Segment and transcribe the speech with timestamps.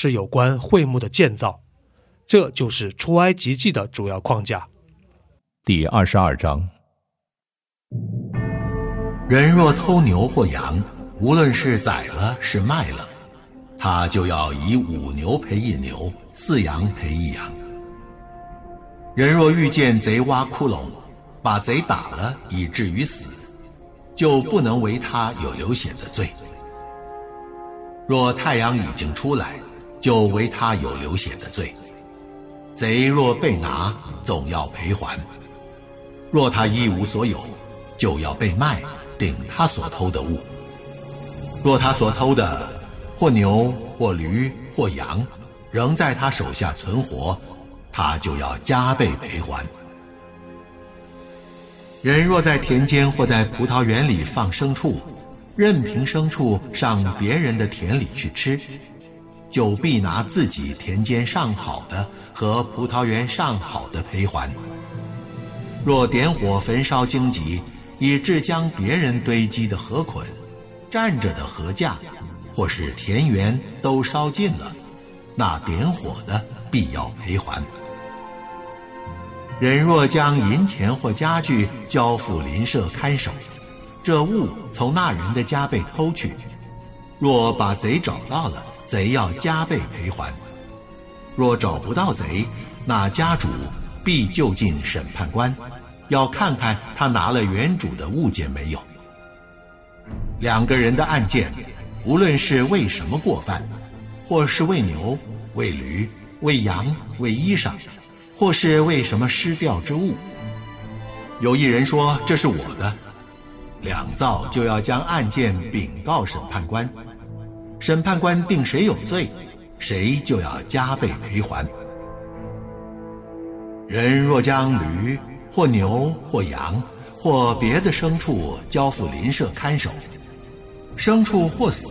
[0.00, 1.60] 是有关会幕的建造，
[2.24, 4.64] 这就是出埃及记的主要框架。
[5.64, 6.68] 第二十二章：
[9.28, 10.80] 人若偷牛或羊，
[11.18, 13.08] 无论是宰了是卖了，
[13.76, 17.50] 他就要以五牛赔一牛，四羊赔一羊。
[19.16, 20.82] 人若遇见贼挖窟窿，
[21.42, 23.24] 把贼打了以至于死，
[24.14, 26.30] 就不能为他有流血的罪。
[28.06, 29.58] 若太阳已经出来，
[30.00, 31.74] 就为他有流血的罪。
[32.74, 35.18] 贼若被拿，总要赔还；
[36.30, 37.40] 若他一无所有，
[37.96, 38.80] 就要被卖，
[39.18, 40.38] 顶他所偷的物。
[41.64, 42.70] 若他所偷的，
[43.16, 45.26] 或牛，或驴，或羊，
[45.72, 47.36] 仍在他手下存活，
[47.90, 49.66] 他就要加倍赔还。
[52.00, 55.00] 人若在田间或在葡萄园里放牲畜，
[55.56, 58.60] 任凭牲畜上别人的田里去吃。
[59.50, 64.50] 就必拿自己田间上好的和葡萄园上好的赔还。
[65.84, 67.62] 若点火焚烧荆棘，
[67.98, 70.26] 以致将别人堆积的禾捆、
[70.90, 71.96] 站着的禾架，
[72.54, 74.74] 或是田园都烧尽了，
[75.34, 77.62] 那点火的必要赔还。
[79.60, 83.32] 人若将银钱或家具交付邻舍看守，
[84.02, 86.34] 这物从那人的家被偷去，
[87.18, 88.64] 若把贼找到了。
[88.88, 90.32] 贼要加倍赔还，
[91.36, 92.46] 若找不到贼，
[92.86, 93.46] 那家主
[94.02, 95.54] 必就近审判官，
[96.08, 98.82] 要看看他拿了原主的物件没有。
[100.40, 101.52] 两个人的案件，
[102.02, 103.62] 无论是为什么过犯，
[104.24, 105.18] 或是喂牛、
[105.52, 106.08] 喂驴、
[106.40, 106.86] 喂羊、
[107.18, 107.72] 喂衣裳，
[108.34, 110.14] 或是为什么失掉之物，
[111.40, 112.96] 有一人说这是我的，
[113.82, 116.88] 两造就要将案件禀告审判官。
[117.80, 119.28] 审判官定谁有罪，
[119.78, 121.66] 谁就要加倍赔还。
[123.86, 125.18] 人若将驴
[125.50, 126.82] 或牛或羊
[127.18, 129.90] 或别的牲畜交付邻舍看守，
[130.96, 131.86] 牲畜或死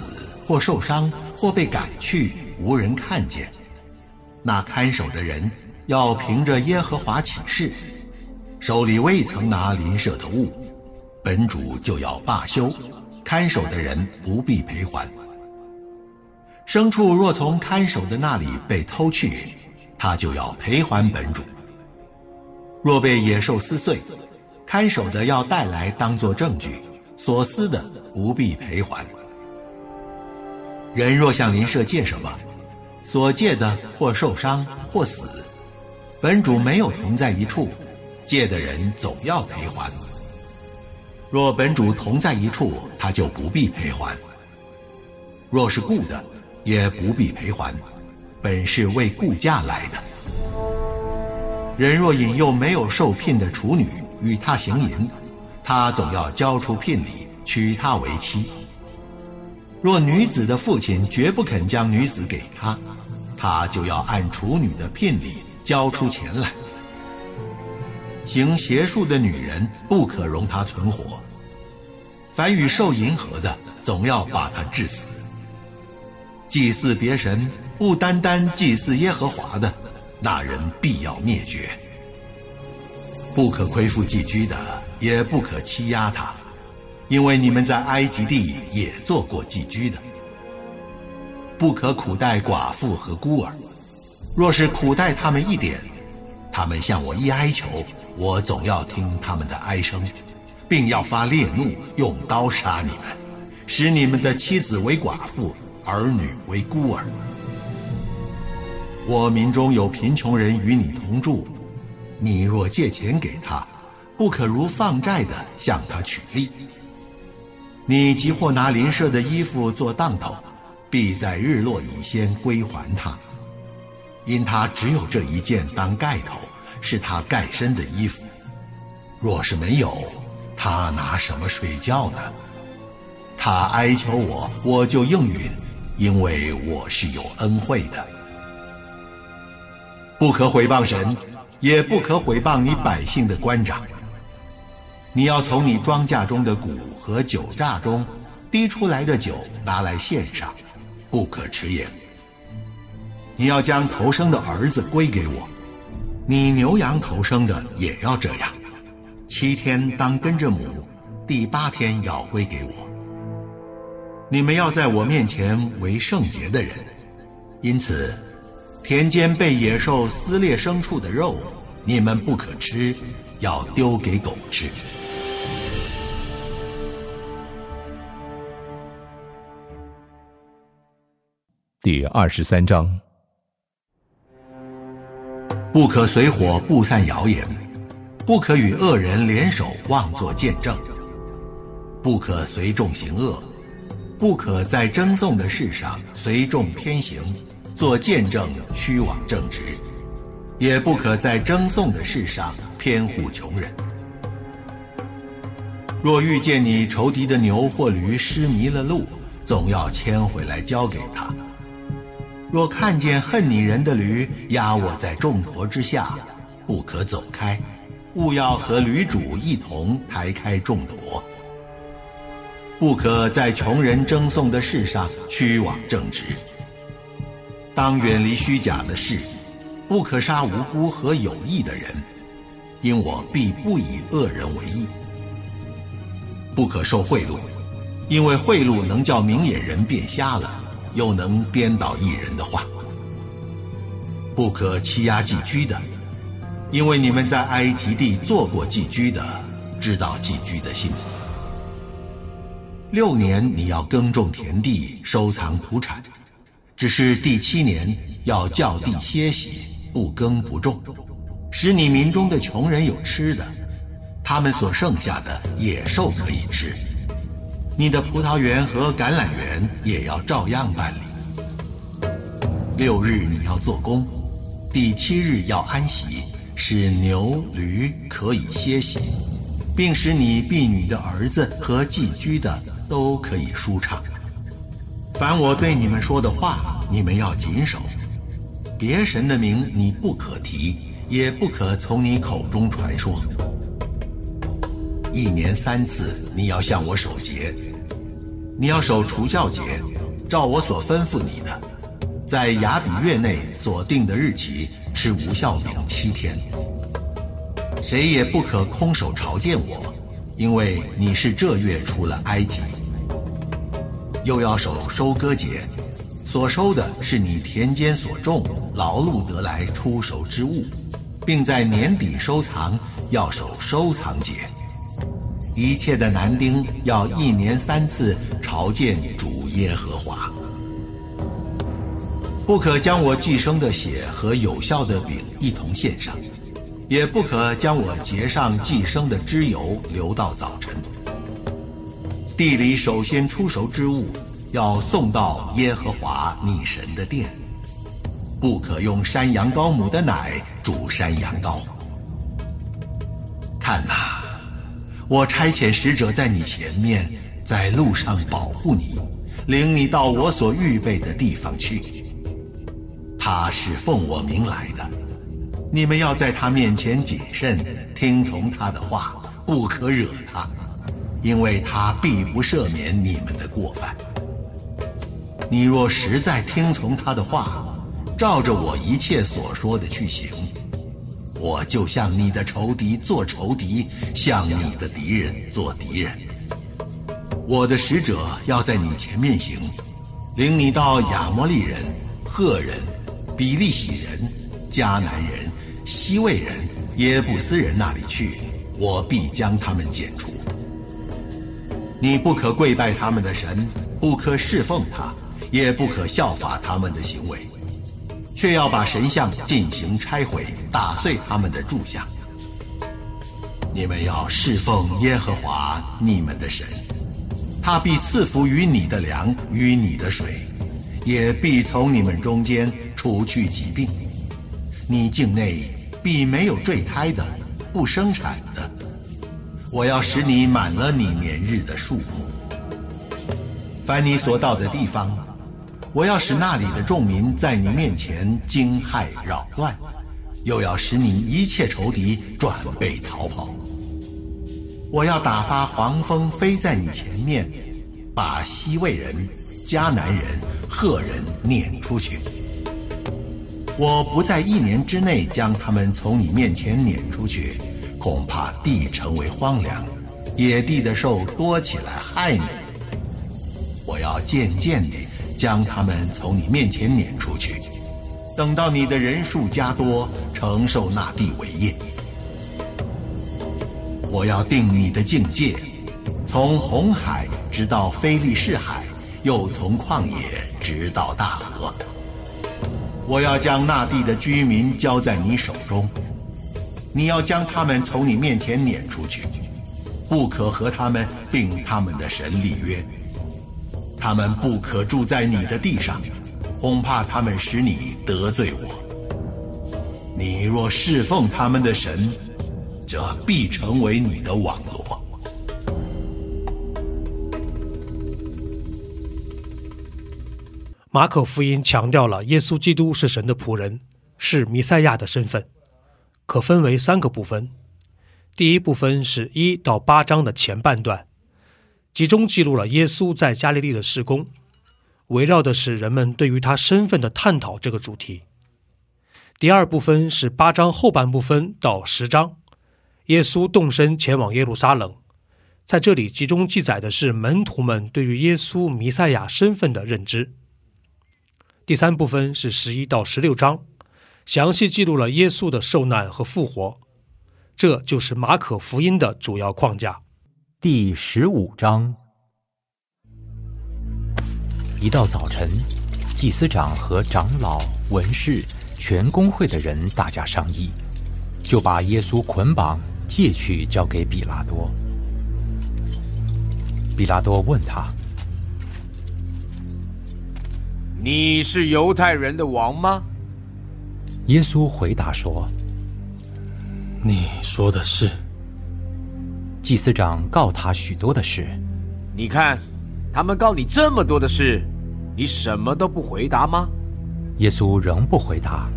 [0.45, 3.49] 或受伤或被赶去，无人看见，
[4.43, 5.49] 那看守的人
[5.87, 7.71] 要凭着耶和华起誓，
[8.59, 10.51] 手里未曾拿邻舍的物，
[11.23, 12.71] 本主就要罢休，
[13.23, 15.07] 看守的人不必赔还。
[16.67, 19.55] 牲畜若从看守的那里被偷去，
[19.97, 21.41] 他就要赔还本主。
[22.83, 24.01] 若被野兽撕碎，
[24.65, 26.81] 看守的要带来当作证据，
[27.15, 27.81] 所撕的
[28.13, 29.05] 不必赔还。
[30.93, 32.37] 人若向邻舍借什么，
[33.01, 35.45] 所借的或受伤或死，
[36.19, 37.69] 本主没有同在一处，
[38.25, 39.89] 借的人总要赔还。
[41.31, 44.13] 若本主同在一处，他就不必赔还。
[45.49, 46.21] 若是雇的，
[46.67, 47.73] 也不必赔还，
[48.41, 49.97] 本是为顾家来的。
[51.77, 53.87] 人若引诱没有受聘的处女
[54.21, 55.09] 与他行淫，
[55.63, 58.51] 他总要交出聘礼，娶她为妻。
[59.81, 62.77] 若女子的父亲绝不肯将女子给他，
[63.37, 66.51] 他就要按处女的聘礼交出钱来。
[68.25, 71.17] 行邪术的女人不可容她存活。
[72.33, 75.05] 凡与受淫合的，总要把她治死。
[76.47, 79.73] 祭祀别神，不单单祭祀耶和华的，
[80.19, 81.69] 那人必要灭绝。
[83.35, 84.55] 不可亏负寄居的，
[84.99, 86.33] 也不可欺压他，
[87.09, 89.97] 因为你们在埃及地也做过寄居的。
[91.57, 93.53] 不可苦待寡妇和孤儿，
[94.33, 95.79] 若是苦待他们一点，
[96.51, 97.67] 他们向我一哀求，
[98.15, 100.01] 我总要听他们的哀声，
[100.69, 103.17] 并要发烈怒，用刀杀你们，
[103.67, 105.55] 使你们的妻子为寡妇。
[105.87, 107.05] 儿女为孤儿，
[109.05, 111.47] 我民中有贫穷人与你同住，
[112.19, 113.65] 你若借钱给他，
[114.17, 116.51] 不可如放债的向他取利。
[117.85, 120.35] 你即或拿邻舍的衣服做当头，
[120.89, 123.17] 必在日落以先归还他，
[124.25, 126.37] 因他只有这一件当盖头，
[126.81, 128.21] 是他盖身的衣服。
[129.21, 129.97] 若是没有，
[130.57, 132.19] 他拿什么睡觉呢？
[133.37, 135.49] 他哀求我，我就应允，
[135.97, 138.05] 因为我是有恩惠的。
[140.19, 141.15] 不可毁谤神，
[141.59, 143.81] 也不可毁谤你百姓的官长。
[145.13, 148.05] 你要从你庄稼中的谷和酒榨中
[148.51, 150.53] 滴出来的酒拿来献上，
[151.09, 151.87] 不可迟延。
[153.35, 155.47] 你要将头生的儿子归给我，
[156.27, 158.49] 你牛羊头生的也要这样。
[159.27, 160.87] 七天当跟着母，
[161.27, 162.87] 第八天要归给我。
[164.29, 166.71] 你们要在我面前为圣洁的人，
[167.61, 168.13] 因此，
[168.83, 171.37] 田间被野兽撕裂牲畜的肉，
[171.85, 172.93] 你们不可吃，
[173.39, 174.69] 要丢给狗吃。
[181.81, 182.99] 第二十三章：
[185.71, 187.47] 不可随火布散谣言。
[188.25, 190.77] 不可与恶人联手妄作见证，
[192.03, 193.41] 不可随众行恶，
[194.17, 197.21] 不可在争讼的事上随众偏行，
[197.75, 199.61] 做见证屈枉正直，
[200.57, 203.71] 也不可在争讼的事上偏护穷人。
[206.01, 209.05] 若遇见你仇敌的牛或驴失迷了路，
[209.45, 211.31] 总要牵回来交给他。
[212.51, 216.17] 若看见恨你人的驴压我在重驼之下，
[216.65, 217.59] 不可走开。
[218.15, 221.21] 勿要和驴主一同抬开重砣，
[222.79, 226.23] 不可在穷人争讼的事上屈枉正直。
[227.73, 229.19] 当远离虚假的事，
[229.87, 231.85] 不可杀无辜和有益的人，
[232.81, 234.85] 因我必不以恶人为义。
[236.55, 237.37] 不可受贿赂，
[238.09, 240.63] 因为贿赂能叫明眼人变瞎了，
[240.93, 242.63] 又能颠倒一人的话。
[244.35, 245.81] 不可欺压寄居的。
[246.69, 249.23] 因为你们在埃及地做过寄居的，
[249.79, 251.16] 知道寄居的辛苦。
[252.91, 256.01] 六年你要耕种田地，收藏土产，
[256.75, 260.81] 只是第七年要叫地歇息，不耕不种，
[261.51, 263.45] 使你民中的穷人有吃的，
[264.23, 266.73] 他们所剩下的野兽可以吃。
[267.77, 272.07] 你的葡萄园和橄榄园也要照样办理。
[272.77, 274.07] 六日你要做工，
[274.71, 276.23] 第七日要安息。
[276.59, 278.97] 使牛驴可以歇息，
[279.75, 284.01] 并使你婢女的儿子和寄居的都可以舒畅。
[285.15, 287.79] 凡我对你们说的话，你们要谨守。
[288.77, 290.77] 别神的名你不可提，
[291.09, 293.19] 也不可从你口中传说。
[295.11, 297.53] 一年三次你要向我守节，
[298.59, 299.61] 你要守除教节，
[300.29, 301.61] 照我所吩咐你的，
[302.27, 304.69] 在雅比月内所定的日期。
[304.93, 306.35] 吃无效饼七天，
[307.83, 309.93] 谁也不可空手朝见我，
[310.35, 312.61] 因为你是这月出了埃及。
[314.27, 315.65] 又要守收割节，
[316.25, 318.43] 所收的是你田间所种
[318.75, 320.65] 劳碌得来出手之物，
[321.25, 322.77] 并在年底收藏，
[323.09, 324.33] 要守收藏节。
[325.55, 330.29] 一切的男丁要一年三次朝见主耶和华。
[332.45, 336.13] 不可将我寄生的血和有效的饼一同献上，
[336.89, 340.75] 也不可将我结上寄生的脂油留到早晨。
[342.37, 344.05] 地里首先出熟之物，
[344.51, 347.27] 要送到耶和华你神的殿。
[348.39, 351.61] 不可用山羊羔母的奶煮山羊羔。
[353.59, 354.23] 看哪，
[355.07, 357.09] 我差遣使者在你前面，
[357.43, 358.99] 在路上保护你，
[359.47, 361.81] 领你到我所预备的地方去。
[363.17, 364.87] 他是奉我名来的，
[365.73, 367.57] 你们要在他面前谨慎，
[367.95, 370.47] 听从他的话，不可惹他，
[371.21, 373.95] 因为他必不赦免你们的过犯。
[375.49, 377.77] 你若实在听从他的话，
[378.17, 380.29] 照着我一切所说的去行，
[381.39, 386.11] 我就向你的仇敌做仇敌，向你的敌人做敌人。
[387.47, 389.57] 我的使者要在你前面行，
[390.35, 391.83] 领你到亚摩利人、
[392.25, 392.77] 赫人。
[393.37, 394.19] 比利洗人、
[394.71, 395.47] 迦南人、
[395.85, 396.55] 西魏人、
[396.95, 398.39] 耶布斯人那里去，
[398.79, 400.31] 我必将他们剪除。
[401.99, 403.67] 你不可跪拜他们的神，
[403.99, 405.13] 不可侍奉他，
[405.51, 407.39] 也不可效法他们的行为，
[408.35, 412.07] 却要把神像进行拆毁，打碎他们的柱像。
[413.73, 416.67] 你们要侍奉耶和华你们的神，
[417.63, 420.35] 他必赐福于你的粮与你的水，
[421.03, 423.87] 也必从你们中间除去疾病。
[424.87, 425.63] 你境内
[426.03, 427.25] 必没有坠胎的，
[427.73, 428.66] 不生产的。
[429.69, 432.27] 我要使你满了你年日的数目。
[433.85, 435.17] 凡你所到的地方，
[435.93, 439.77] 我要使那里的众民在你面前惊骇扰乱，
[440.45, 443.53] 又要使你一切仇敌转背逃跑。
[444.89, 447.49] 我要打发黄蜂飞在你前面，
[448.15, 449.13] 把西魏人、
[449.65, 452.19] 迦南人、赫人撵出去。
[453.77, 457.59] 我不在一年之内将他们从你面前撵出去，
[458.07, 459.85] 恐怕地成为荒凉，
[460.37, 462.41] 野地的兽多起来害你。
[463.85, 465.05] 我要渐渐地
[465.37, 467.61] 将他们从你面前撵出去，
[468.37, 471.75] 等到你的人数加多，承受那地为业。
[474.09, 475.53] 我要定你的境界，
[476.25, 478.85] 从红海直到非利士海，
[479.23, 480.15] 又从旷野
[480.61, 481.73] 直到大河。
[483.05, 485.85] 我要将那地的居民交在你手中，
[486.97, 489.27] 你要将他们从你面前撵出去，
[490.09, 492.83] 不可和他们并他们的神立约。
[493.95, 496.01] 他们不可住在你的地上，
[496.59, 499.77] 恐怕他们使你得罪我。
[500.17, 502.09] 你若侍奉他们的神。
[502.87, 505.05] 这必成为你的网罗。
[510.89, 513.81] 马可福音强调了耶稣基督是神的仆人，
[514.17, 515.45] 是弥赛亚的身份，
[516.27, 517.49] 可分为三个部分。
[518.35, 521.07] 第一部分是一到八章的前半段，
[521.93, 524.27] 集中记录了耶稣在加利利的事工，
[525.07, 528.23] 围绕的是人们对于他身份的探讨这个主题。
[529.39, 532.35] 第二部分是八章后半部分到十章。
[533.05, 534.95] 耶稣动身前往耶路撒冷，
[535.65, 540.33] 在这里集中记载的是门徒们对于耶稣弥赛亚身份的认知。
[541.65, 543.63] 第三部分是十一到十六章，
[544.27, 546.77] 详细记录了耶稣的受难和复活。
[547.55, 550.01] 这就是马可福音的主要框架。
[550.59, 551.95] 第十五章，
[554.81, 555.49] 一到早晨，
[556.17, 557.57] 祭司长和长老、
[557.89, 558.43] 文士、
[558.77, 560.71] 全公会的人大家商议，
[561.41, 562.77] 就把耶稣捆绑。
[563.07, 564.69] 借去交给比拉多。
[566.97, 567.87] 比拉多问他
[571.01, 573.01] ：“你是犹太人的王吗？”
[574.27, 575.47] 耶稣回答说
[577.01, 578.09] ：“你说的是。”
[579.63, 581.47] 祭司长告他许多的事。
[582.13, 582.59] 你看，
[583.13, 584.61] 他们告你这么多的事，
[585.15, 586.67] 你什么都不回答吗？
[587.37, 588.67] 耶稣仍不回答，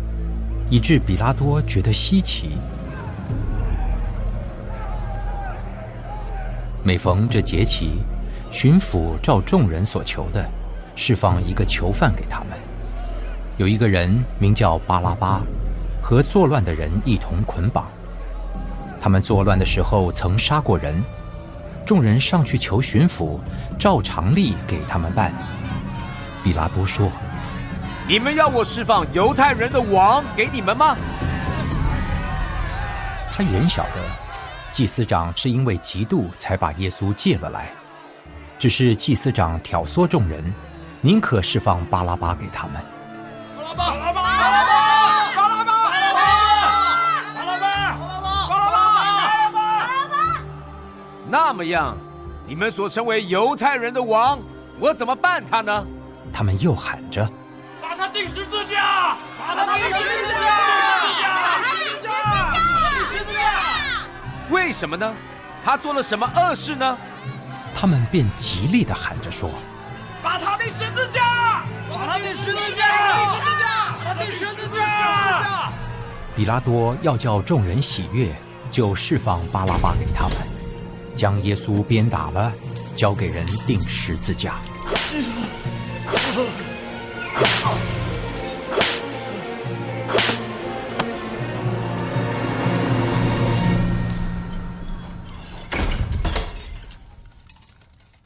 [0.69, 2.51] 以致比拉多觉得稀奇。
[6.81, 8.03] 每逢这节期，
[8.51, 10.49] 巡抚照众人所求的，
[10.95, 12.57] 释放一个囚犯给他们。
[13.61, 15.39] 有一个人名叫巴拉巴，
[16.01, 17.87] 和作乱的人一同捆绑。
[18.99, 20.99] 他们作乱的时候曾杀过人。
[21.85, 23.39] 众人上去求巡抚，
[23.77, 25.31] 照常例给他们办。
[26.43, 27.11] 比拉多说
[28.09, 30.97] ：“你们要我释放犹太人的王给你们吗？”
[33.31, 33.91] 他原晓得。
[34.71, 37.69] 祭司长是因为嫉妒才把耶稣借了来，
[38.57, 40.51] 只是祭司长挑唆众人，
[40.99, 42.81] 宁可释放巴拉巴给他们。
[43.75, 44.73] 巴拉巴，巴拉巴，
[45.35, 46.21] 巴拉巴，巴拉巴，
[47.35, 50.13] 巴拉巴，巴拉巴，巴拉巴，巴拉巴，巴拉巴。
[51.27, 51.97] 那么样，
[52.45, 54.39] 你们所称为犹太人的王，
[54.79, 55.85] 我怎么办他呢？
[56.33, 57.29] 他们又喊着：
[57.81, 59.17] 把他钉十字架！
[59.39, 60.41] 把他钉十字架！
[64.49, 65.13] 为什么呢？
[65.63, 66.97] 他做了什么恶事呢？
[67.73, 69.49] 他们便极力的喊着说
[70.21, 71.63] ：“把他钉十字架！
[71.89, 72.83] 把他钉十字架！
[74.31, 75.71] 十字架！”
[76.35, 78.33] 比拉多要叫众人喜悦，
[78.71, 80.37] 就释放巴拉巴给他们，
[81.15, 82.51] 将耶稣鞭打了，
[82.95, 84.55] 交给人钉十字架。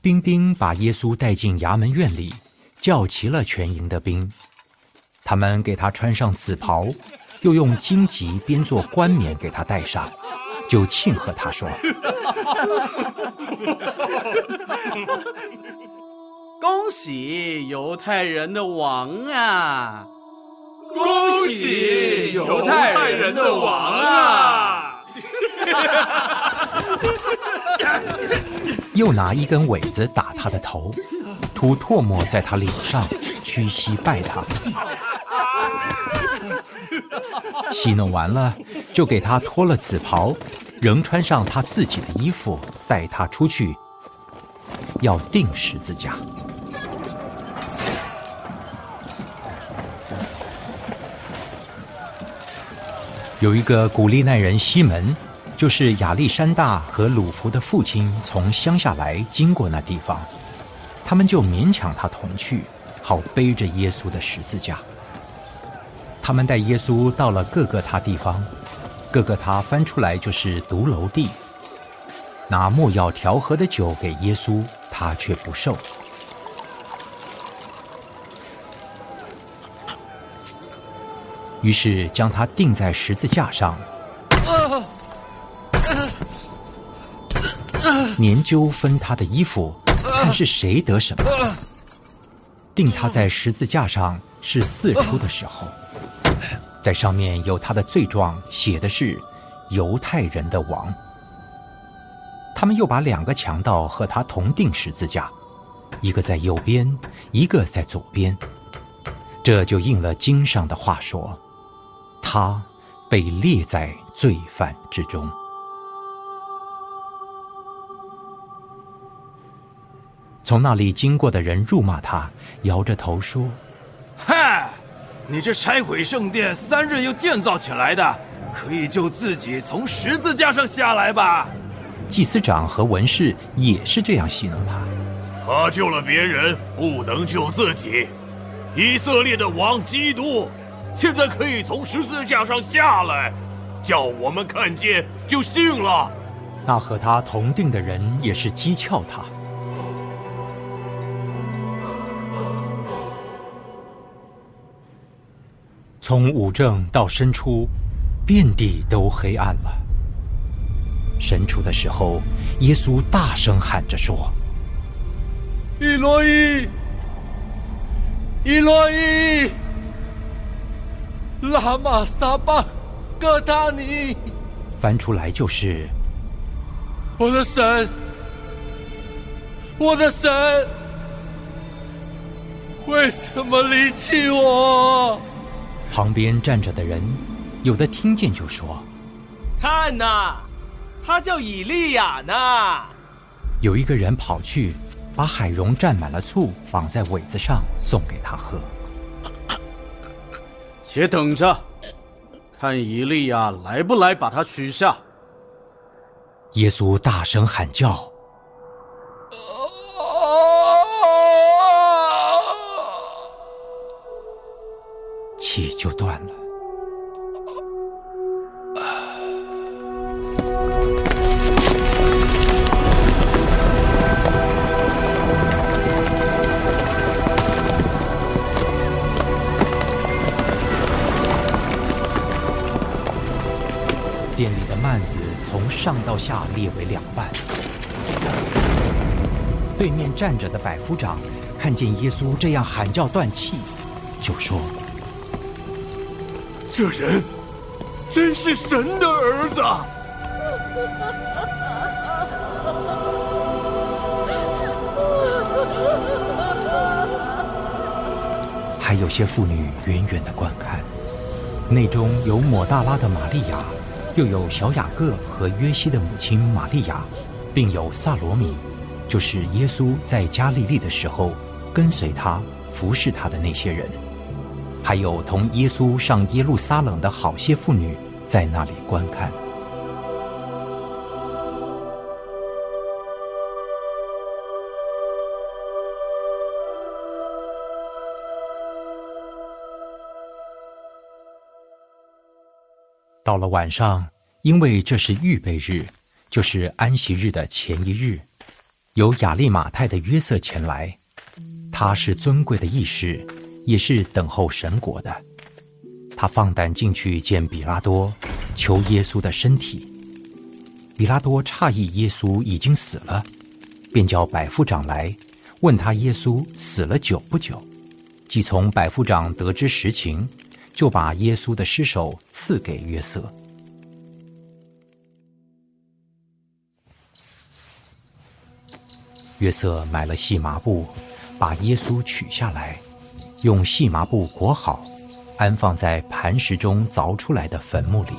[0.01, 2.31] 兵丁把耶稣带进衙门院里，
[2.79, 4.31] 叫齐了全营的兵。
[5.27, 6.85] 他们给他穿上紫袍，
[7.41, 10.07] 又用荆棘编做冠冕给他戴上，
[10.69, 11.67] 就庆贺他说
[16.61, 20.05] ：“恭喜犹太人的王啊！
[20.93, 25.03] 恭喜犹太人的王啊！
[28.93, 30.91] 又拿一根苇子打他的头，
[31.55, 33.07] 吐唾沫在他脸上，
[33.43, 34.43] 屈膝拜他。
[37.73, 38.55] 戏弄完了，
[38.93, 40.35] 就给他脱了紫袍，
[40.81, 43.75] 仍穿上他自己的衣服，带他出去，
[45.01, 46.15] 要钉十字架。
[53.41, 55.15] 有一个古利奈人西门，
[55.57, 60.19] 就是亚历山大和鲁弗的父亲，从乡下来经过那地方，
[61.05, 62.63] 他们就勉强他同去，
[63.01, 64.79] 好背着耶稣的十字架。
[66.25, 68.43] 他们带耶稣到了各个他地方，
[69.11, 71.29] 各个他翻出来就是独楼地，
[72.47, 75.77] 拿莫药调和的酒给耶稣，他却不受。
[81.61, 83.77] 于是将他钉在十字架上，
[88.17, 91.55] 研究分他的衣服，看是谁得什么。
[92.73, 95.67] 钉他在十字架上是四出的时候，
[96.85, 99.19] 在上面有他的罪状，写的是
[99.71, 100.93] 犹太人的王。
[102.55, 105.27] 他们又把两个强盗和他同钉十字架，
[105.99, 106.95] 一个在右边，
[107.31, 108.37] 一个在左边。
[109.43, 111.35] 这就应了经上的话说。
[112.21, 112.61] 他
[113.09, 115.27] 被列在罪犯之中。
[120.43, 122.29] 从那里经过的人辱骂他，
[122.61, 123.49] 摇着头说
[124.15, 124.54] ：“嗨，
[125.27, 128.19] 你这拆毁圣殿三日又建造起来的，
[128.53, 131.49] 可以救自己从十字架上下来吧？”
[132.07, 134.81] 祭司长和文士也是这样戏弄他。
[135.45, 138.07] 他救了别人，不能救自己。
[138.75, 140.49] 以色列的王基督。
[140.95, 143.33] 现在可以从十字架上下来，
[143.83, 146.09] 叫我们看见就信了。
[146.65, 149.21] 那和他同定的人也是讥诮他。
[156.07, 157.67] 从五正到申初，
[158.27, 159.73] 遍地都黑暗了。
[161.19, 162.21] 申初的时候，
[162.59, 164.31] 耶稣大声喊着说
[165.81, 166.69] ：“伊洛伊，
[168.43, 169.49] 伊洛伊。”
[171.41, 172.63] 拉玛撒巴
[173.19, 174.15] 哥达尼，
[174.79, 175.89] 翻出来就是
[177.17, 177.89] 我的神，
[179.79, 180.31] 我的神，
[182.85, 185.19] 为什么离弃我？
[185.91, 187.01] 旁边站着的人，
[187.63, 188.83] 有的听见就说
[189.61, 190.35] ：“看呐，
[191.05, 192.33] 他叫以利亚呢。”
[193.61, 194.73] 有一个人跑去，
[195.15, 198.59] 把海蓉蘸满了醋，绑在苇子上，送给他喝。
[200.83, 201.57] 且等着，
[202.59, 204.95] 看以利亚来不来把他取下。
[206.53, 208.09] 耶稣大声喊叫，
[215.55, 216.33] 气就断了。
[234.35, 235.15] 店里的幔子
[235.49, 237.29] 从上到下裂为两半。
[239.77, 241.17] 对面站着的百夫长
[241.57, 243.53] 看见耶稣这样喊叫断气，
[244.21, 244.59] 就说
[246.77, 247.23] ：“这人
[248.09, 249.61] 真是神的儿子。”
[258.77, 260.81] 还有些妇女远远的观看，
[261.69, 263.59] 内中有抹大拉的玛利亚。
[264.15, 267.05] 又有小雅各和约西的母亲玛利亚，
[267.53, 268.55] 并有萨罗米，
[269.09, 271.31] 就是耶稣在加利利的时候
[271.73, 272.41] 跟随他、
[272.73, 273.89] 服侍他的那些人，
[274.85, 279.31] 还有同耶稣上耶路撒冷的好些妇女在那里观看。
[293.23, 294.05] 到了晚上，
[294.43, 295.83] 因为这是预备日，
[296.29, 298.19] 就是安息日的前一日，
[298.93, 300.95] 有亚利马泰的约瑟前来，
[301.71, 303.25] 他是尊贵的义士，
[303.65, 305.15] 也是等候神国的。
[306.15, 308.13] 他放胆进去见比拉多，
[308.55, 309.91] 求耶稣的身体。
[310.95, 313.23] 比拉多诧异耶稣已经死了，
[313.91, 315.15] 便叫百夫长来，
[315.61, 317.61] 问他耶稣死了久不久。
[318.27, 320.27] 即从百夫长得知实情。
[320.75, 323.33] 就把耶稣的尸首赐给约瑟。
[329.37, 330.85] 约瑟买了细麻布，
[331.39, 332.77] 把耶稣取下来，
[333.45, 334.83] 用细麻布裹好，
[335.37, 338.09] 安放在磐石中凿出来的坟墓里，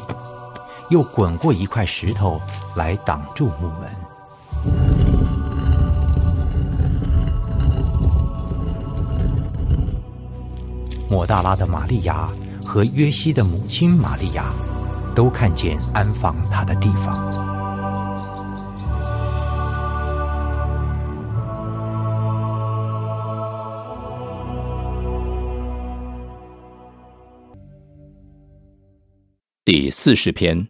[0.89, 2.41] 又滚过一块石头
[2.77, 3.91] 来挡住墓门。
[11.11, 12.29] 抹大拉的玛利亚
[12.65, 14.45] 和约西的母亲玛利亚，
[15.13, 17.36] 都看见安放他的地方。
[29.67, 30.69] 第四十篇，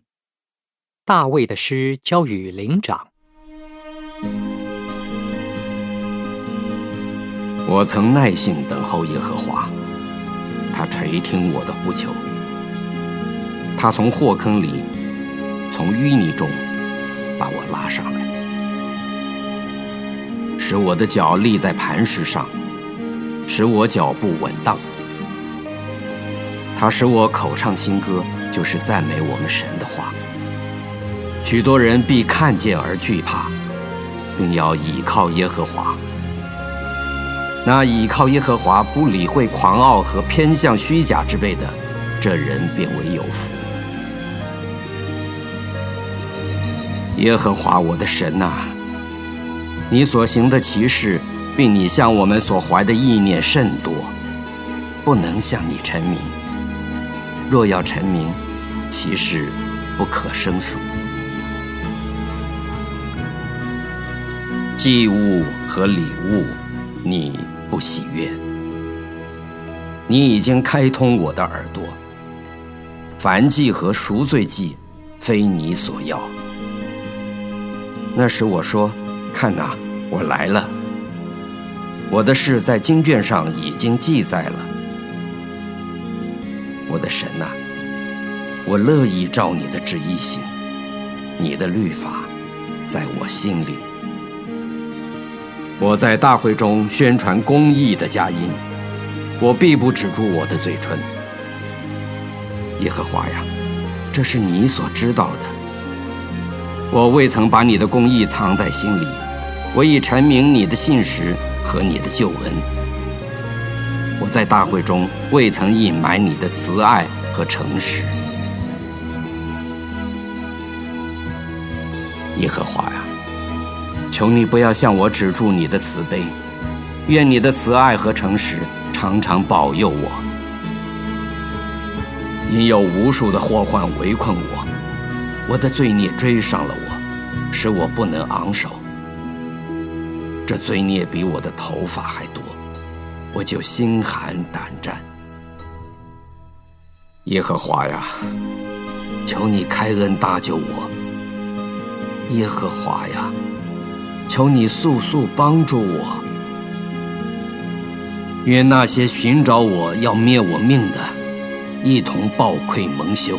[1.05, 3.09] 大卫的诗交与灵长。
[7.69, 9.69] 我曾耐性等候耶和华，
[10.73, 12.11] 他垂听我的呼求。
[13.77, 14.71] 他从祸坑里，
[15.71, 16.49] 从淤泥中
[17.39, 18.21] 把我拉上来，
[20.59, 22.49] 使我的脚立在磐石上，
[23.47, 24.79] 使我脚步稳当。
[26.79, 28.25] 他使我口唱新歌。
[28.57, 30.15] 就是赞美我们神的话，
[31.45, 33.51] 许多人必看见而惧怕，
[34.39, 35.95] 并要倚靠耶和华。
[37.67, 41.69] 那倚靠耶和华、不理会狂傲和偏向虚假之辈的，
[42.19, 43.53] 这人便为有福。
[47.19, 48.51] 耶和华我的神呐，
[49.91, 51.21] 你所行的奇事，
[51.55, 53.93] 并你向我们所怀的意念甚多，
[55.05, 56.17] 不能向你臣民。
[57.49, 58.27] 若要臣民，
[58.99, 59.51] 其事
[59.99, 60.79] 不可生疏，
[64.79, 66.45] 祭物和礼物，
[67.03, 67.39] 你
[67.71, 68.31] 不喜悦。
[70.07, 71.85] 你已经开通我的耳朵，
[73.19, 74.79] 凡祭和赎罪祭，
[75.21, 76.19] 非你所要。
[78.15, 78.91] 那时我说
[79.31, 79.77] ：“看哪，
[80.09, 80.67] 我来了。
[82.11, 84.59] 我的事在经卷上已经记载了。
[86.89, 87.47] 我的神呐！”
[88.69, 90.43] 我乐意照你的旨意行，
[91.39, 92.25] 你的律法
[92.89, 93.77] 在我心里。
[95.79, 98.51] 我在大会中宣传公义的佳音，
[99.41, 100.99] 我必不止住我的嘴唇。
[102.81, 103.45] 耶和华呀，
[104.13, 105.47] 这是你所知道的。
[106.91, 109.07] 我未曾把你的公义藏在心里，
[109.77, 112.53] 我已阐明你的信实和你的救恩。
[114.21, 118.03] 我在大会中未曾隐瞒你的慈爱和诚实。
[122.39, 123.03] 耶和华呀，
[124.13, 126.23] 求你不要向我止住你的慈悲，
[127.09, 128.59] 愿你的慈爱和诚实
[128.93, 130.11] 常常保佑我。
[132.51, 134.67] 因有无数的祸患围困我，
[135.49, 138.71] 我的罪孽追上了我，使我不能昂首。
[140.47, 142.43] 这罪孽比我的头发还多，
[143.33, 144.97] 我就心寒胆战。
[147.25, 148.05] 耶和华呀，
[149.27, 150.89] 求你开恩搭救我。
[152.31, 153.31] 耶和华呀，
[154.27, 156.23] 求你速速帮助我！
[158.45, 160.99] 愿那些寻找我要灭我命的，
[161.85, 163.37] 一同暴愧蒙羞；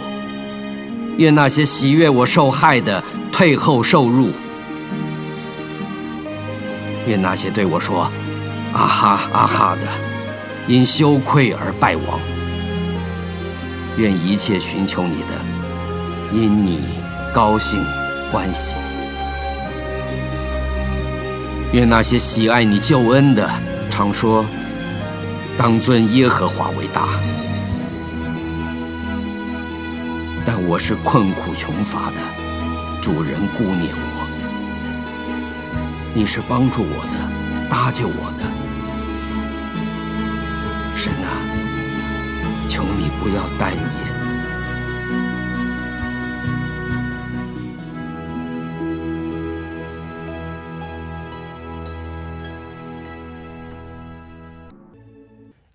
[1.17, 4.30] 愿那些喜悦我受害的，退后受辱；
[7.08, 8.10] 愿那些对我说
[8.73, 9.88] “啊哈啊哈”的，
[10.67, 12.19] 因羞愧而败亡；
[13.97, 15.34] 愿一切寻求你的，
[16.32, 16.80] 因你
[17.34, 17.84] 高兴。
[18.32, 18.76] 关系，
[21.74, 23.48] 愿那些喜爱你救恩的，
[23.90, 24.46] 常说
[25.58, 27.08] ：“当尊耶和华为大。”
[30.46, 32.18] 但我是困苦穷乏的，
[33.02, 33.98] 主人顾念我。
[36.13, 37.30] 你是帮助我的，
[37.70, 38.46] 搭救我的，
[40.96, 41.28] 神啊，
[42.68, 44.07] 求你不要淡言。